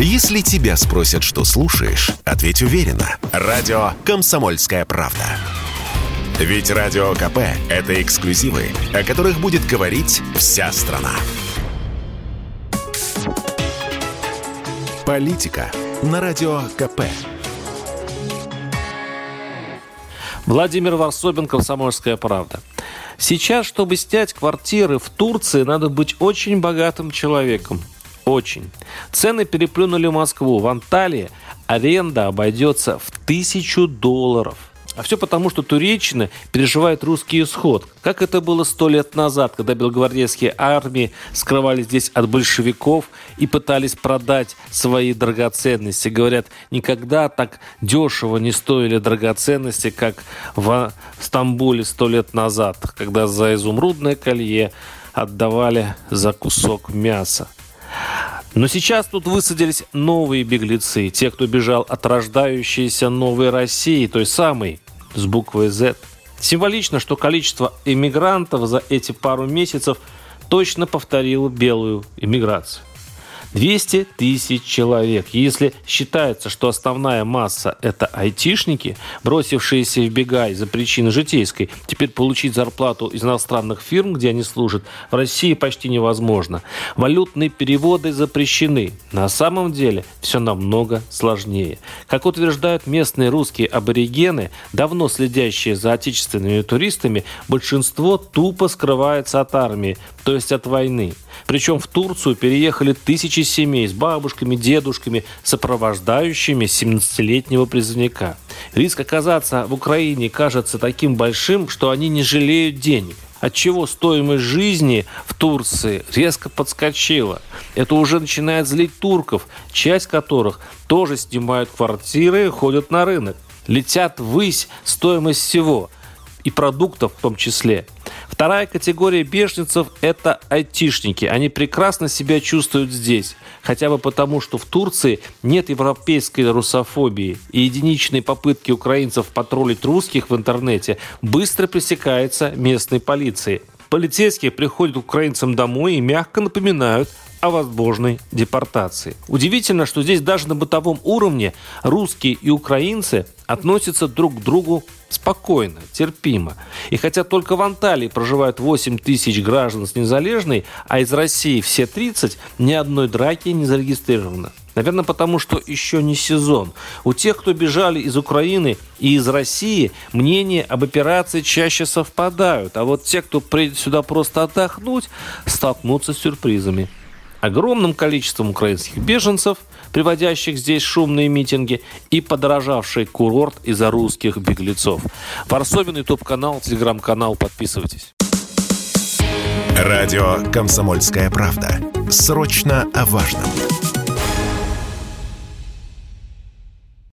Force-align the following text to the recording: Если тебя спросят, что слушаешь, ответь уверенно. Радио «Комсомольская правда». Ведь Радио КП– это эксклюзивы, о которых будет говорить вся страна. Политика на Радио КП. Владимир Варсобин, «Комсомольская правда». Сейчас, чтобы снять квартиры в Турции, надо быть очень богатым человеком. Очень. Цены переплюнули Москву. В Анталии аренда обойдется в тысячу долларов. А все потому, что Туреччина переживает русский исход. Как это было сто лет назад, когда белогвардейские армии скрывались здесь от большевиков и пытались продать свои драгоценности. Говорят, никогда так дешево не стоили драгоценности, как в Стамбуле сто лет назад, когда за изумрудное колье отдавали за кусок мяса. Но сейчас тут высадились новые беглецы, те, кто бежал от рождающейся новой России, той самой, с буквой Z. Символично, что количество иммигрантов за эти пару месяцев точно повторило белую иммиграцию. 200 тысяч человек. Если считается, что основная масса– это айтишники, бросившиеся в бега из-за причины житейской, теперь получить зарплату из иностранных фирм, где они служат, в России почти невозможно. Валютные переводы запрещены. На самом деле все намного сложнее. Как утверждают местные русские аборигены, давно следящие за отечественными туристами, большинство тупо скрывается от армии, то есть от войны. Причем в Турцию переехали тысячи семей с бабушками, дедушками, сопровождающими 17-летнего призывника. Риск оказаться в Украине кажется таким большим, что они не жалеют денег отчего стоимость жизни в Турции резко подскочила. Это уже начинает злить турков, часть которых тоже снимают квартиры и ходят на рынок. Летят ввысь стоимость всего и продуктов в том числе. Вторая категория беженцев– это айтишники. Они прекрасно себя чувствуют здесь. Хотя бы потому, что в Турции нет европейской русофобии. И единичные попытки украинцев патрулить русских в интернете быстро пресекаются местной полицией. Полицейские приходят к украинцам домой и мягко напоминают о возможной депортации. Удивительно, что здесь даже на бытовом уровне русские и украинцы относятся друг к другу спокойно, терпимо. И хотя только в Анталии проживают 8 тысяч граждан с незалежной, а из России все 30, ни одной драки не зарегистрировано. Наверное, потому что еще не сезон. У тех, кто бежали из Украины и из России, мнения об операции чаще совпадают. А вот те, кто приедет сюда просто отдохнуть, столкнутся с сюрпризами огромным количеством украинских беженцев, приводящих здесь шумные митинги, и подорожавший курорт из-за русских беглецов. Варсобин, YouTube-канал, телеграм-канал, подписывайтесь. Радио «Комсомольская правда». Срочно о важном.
Если 0.00 0.42
тебя 0.42 0.76
спросят, 0.76 1.24
что 1.24 1.42
слушаешь, 1.42 2.12
ответь 2.24 2.62
уверенно. 2.62 3.16
Радио 3.32 3.94
«Комсомольская 4.04 4.84
правда». 4.84 5.24
Ведь 6.38 6.70
Радио 6.70 7.14
КП– 7.14 7.38
это 7.68 8.00
эксклюзивы, 8.00 8.68
о 8.94 9.02
которых 9.02 9.40
будет 9.40 9.66
говорить 9.66 10.22
вся 10.36 10.70
страна. 10.70 11.10
Политика 15.04 15.68
на 16.04 16.20
Радио 16.20 16.62
КП. 16.76 17.02
Владимир 20.46 20.94
Варсобин, 20.94 21.48
«Комсомольская 21.48 22.16
правда». 22.16 22.60
Сейчас, 23.18 23.66
чтобы 23.66 23.96
снять 23.96 24.32
квартиры 24.32 25.00
в 25.00 25.10
Турции, 25.10 25.64
надо 25.64 25.88
быть 25.88 26.14
очень 26.20 26.60
богатым 26.60 27.10
человеком. 27.10 27.82
Очень. 28.28 28.70
Цены 29.10 29.46
переплюнули 29.46 30.06
Москву. 30.08 30.58
В 30.58 30.66
Анталии 30.66 31.30
аренда 31.66 32.26
обойдется 32.26 32.98
в 32.98 33.10
тысячу 33.24 33.88
долларов. 33.88 34.58
А 34.96 35.02
все 35.02 35.16
потому, 35.16 35.48
что 35.48 35.62
Туреччина 35.62 36.28
переживает 36.52 37.04
русский 37.04 37.42
исход. 37.42 37.86
Как 38.02 38.20
это 38.20 38.42
было 38.42 38.64
сто 38.64 38.88
лет 38.88 39.14
назад, 39.14 39.54
когда 39.56 39.74
белогвардейские 39.74 40.54
армии 40.58 41.12
скрывались 41.32 41.86
здесь 41.86 42.10
от 42.12 42.28
большевиков 42.28 43.06
и 43.38 43.46
пытались 43.46 43.94
продать 43.94 44.56
свои 44.70 45.14
драгоценности. 45.14 46.08
Говорят, 46.08 46.48
никогда 46.70 47.30
так 47.30 47.60
дешево 47.80 48.36
не 48.36 48.52
стоили 48.52 48.98
драгоценности, 48.98 49.88
как 49.88 50.22
в 50.54 50.92
Стамбуле 51.18 51.84
сто 51.84 52.08
лет 52.08 52.34
назад, 52.34 52.76
когда 52.94 53.26
за 53.26 53.54
изумрудное 53.54 54.16
колье 54.16 54.72
отдавали 55.14 55.94
за 56.10 56.32
кусок 56.34 56.92
мяса. 56.92 57.48
Но 58.54 58.66
сейчас 58.66 59.06
тут 59.06 59.26
высадились 59.26 59.84
новые 59.92 60.42
беглецы, 60.42 61.10
те, 61.10 61.30
кто 61.30 61.46
бежал 61.46 61.82
от 61.88 62.04
рождающейся 62.06 63.08
новой 63.08 63.50
России, 63.50 64.06
той 64.06 64.26
самой, 64.26 64.80
с 65.14 65.26
буквой 65.26 65.68
Z. 65.68 65.96
Символично, 66.40 67.00
что 67.00 67.16
количество 67.16 67.74
иммигрантов 67.84 68.66
за 68.68 68.82
эти 68.88 69.12
пару 69.12 69.46
месяцев 69.46 69.98
точно 70.48 70.86
повторило 70.86 71.48
белую 71.48 72.04
иммиграцию. 72.16 72.84
200 73.54 74.06
тысяч 74.16 74.62
человек. 74.64 75.28
Если 75.32 75.72
считается, 75.86 76.50
что 76.50 76.68
основная 76.68 77.24
масса– 77.24 77.78
это 77.82 78.06
айтишники, 78.06 78.96
бросившиеся 79.24 80.02
в 80.02 80.10
бега 80.10 80.48
из-за 80.48 80.66
причины 80.66 81.10
житейской, 81.10 81.70
теперь 81.86 82.10
получить 82.10 82.54
зарплату 82.54 83.06
из 83.06 83.24
иностранных 83.24 83.80
фирм, 83.80 84.12
где 84.12 84.30
они 84.30 84.42
служат, 84.42 84.84
в 85.10 85.14
России 85.14 85.54
почти 85.54 85.88
невозможно. 85.88 86.62
Валютные 86.96 87.48
переводы 87.48 88.12
запрещены. 88.12 88.92
На 89.12 89.28
самом 89.28 89.72
деле 89.72 90.04
все 90.20 90.38
намного 90.38 91.02
сложнее. 91.10 91.78
Как 92.06 92.26
утверждают 92.26 92.86
местные 92.86 93.30
русские 93.30 93.68
аборигены, 93.68 94.50
давно 94.72 95.08
следящие 95.08 95.76
за 95.76 95.94
отечественными 95.94 96.62
туристами, 96.62 97.24
большинство 97.48 98.16
тупо 98.16 98.68
скрывается 98.68 99.40
от 99.40 99.54
армии, 99.54 99.96
то 100.24 100.34
есть 100.34 100.52
от 100.52 100.66
войны. 100.66 101.14
Причем 101.46 101.78
в 101.78 101.86
Турцию 101.86 102.36
переехали 102.36 102.92
тысячи 102.92 103.40
семей 103.40 103.86
с 103.88 103.92
бабушками, 103.92 104.56
дедушками, 104.56 105.24
сопровождающими 105.42 106.64
17-летнего 106.66 107.66
призывника. 107.66 108.36
Риск 108.74 109.00
оказаться 109.00 109.66
в 109.66 109.74
Украине 109.74 110.30
кажется 110.30 110.78
таким 110.78 111.16
большим, 111.16 111.68
что 111.68 111.90
они 111.90 112.08
не 112.08 112.22
жалеют 112.22 112.80
денег 112.80 113.16
отчего 113.40 113.86
стоимость 113.86 114.42
жизни 114.42 115.06
в 115.26 115.34
Турции 115.34 116.04
резко 116.14 116.48
подскочила. 116.48 117.40
Это 117.74 117.94
уже 117.94 118.20
начинает 118.20 118.66
злить 118.66 118.98
турков, 118.98 119.46
часть 119.72 120.06
которых 120.06 120.60
тоже 120.86 121.16
снимают 121.16 121.70
квартиры 121.70 122.46
и 122.46 122.50
ходят 122.50 122.90
на 122.90 123.04
рынок. 123.04 123.36
Летят 123.66 124.18
ввысь 124.18 124.68
стоимость 124.84 125.40
всего 125.40 125.90
и 126.48 126.50
продуктов 126.50 127.12
в 127.16 127.20
том 127.20 127.36
числе. 127.36 127.86
Вторая 128.26 128.66
категория 128.66 129.22
беженцев– 129.22 129.88
это 130.00 130.40
айтишники. 130.48 131.26
Они 131.26 131.50
прекрасно 131.50 132.08
себя 132.08 132.40
чувствуют 132.40 132.90
здесь. 132.90 133.36
Хотя 133.62 133.90
бы 133.90 133.98
потому, 133.98 134.40
что 134.40 134.56
в 134.56 134.64
Турции 134.64 135.20
нет 135.42 135.68
европейской 135.68 136.50
русофобии. 136.50 137.36
И 137.52 137.60
единичные 137.60 138.22
попытки 138.22 138.70
украинцев 138.72 139.26
патрулить 139.26 139.84
русских 139.84 140.30
в 140.30 140.36
интернете 140.36 140.96
быстро 141.20 141.66
пресекаются 141.66 142.50
местной 142.56 143.00
полицией. 143.00 143.60
Полицейские 143.90 144.50
приходят 144.50 144.96
к 144.96 144.98
украинцам 144.98 145.54
домой 145.54 145.94
и 145.94 146.00
мягко 146.00 146.40
напоминают 146.42 147.08
о 147.40 147.50
возможной 147.50 148.18
депортации. 148.32 149.16
Удивительно, 149.28 149.86
что 149.86 150.02
здесь 150.02 150.20
даже 150.20 150.48
на 150.48 150.54
бытовом 150.54 151.00
уровне 151.04 151.54
русские 151.82 152.34
и 152.34 152.50
украинцы 152.50 153.26
относятся 153.46 154.08
друг 154.08 154.36
к 154.36 154.42
другу 154.42 154.84
спокойно, 155.08 155.80
терпимо. 155.92 156.56
И 156.90 156.96
хотя 156.96 157.24
только 157.24 157.56
в 157.56 157.62
Анталии 157.62 158.08
проживают 158.08 158.60
8 158.60 158.98
тысяч 158.98 159.40
граждан 159.40 159.86
с 159.86 159.94
незалежной, 159.94 160.64
а 160.86 161.00
из 161.00 161.12
России 161.12 161.60
все 161.60 161.86
30, 161.86 162.38
ни 162.58 162.72
одной 162.72 163.08
драки 163.08 163.48
не 163.50 163.64
зарегистрировано. 163.64 164.52
Наверное, 164.78 165.02
потому 165.02 165.40
что 165.40 165.60
еще 165.66 166.00
не 166.00 166.14
сезон. 166.14 166.72
У 167.02 167.12
тех, 167.12 167.36
кто 167.36 167.52
бежали 167.52 167.98
из 167.98 168.16
Украины 168.16 168.76
и 169.00 169.16
из 169.16 169.26
России, 169.26 169.90
мнения 170.12 170.62
об 170.62 170.84
операции 170.84 171.40
чаще 171.40 171.84
совпадают. 171.84 172.76
А 172.76 172.84
вот 172.84 173.02
те, 173.02 173.22
кто 173.22 173.40
приедет 173.40 173.76
сюда 173.76 174.02
просто 174.02 174.44
отдохнуть, 174.44 175.08
столкнутся 175.46 176.12
с 176.12 176.18
сюрпризами 176.18 176.88
огромным 177.40 177.92
количеством 177.92 178.50
украинских 178.50 178.98
беженцев, 178.98 179.58
приводящих 179.92 180.56
здесь 180.56 180.82
шумные 180.82 181.28
митинги, 181.28 181.82
и 182.10 182.20
подорожавший 182.20 183.06
курорт 183.06 183.56
из-за 183.64 183.90
русских 183.90 184.36
беглецов. 184.36 185.02
Варсобин, 185.48 185.96
YouTube-канал, 185.96 186.60
телеграм-канал, 186.60 187.34
подписывайтесь. 187.34 188.14
Радио 189.76 190.38
«Комсомольская 190.52 191.30
правда». 191.30 191.80
Срочно 192.10 192.86
о 192.94 193.06
важном. 193.06 193.67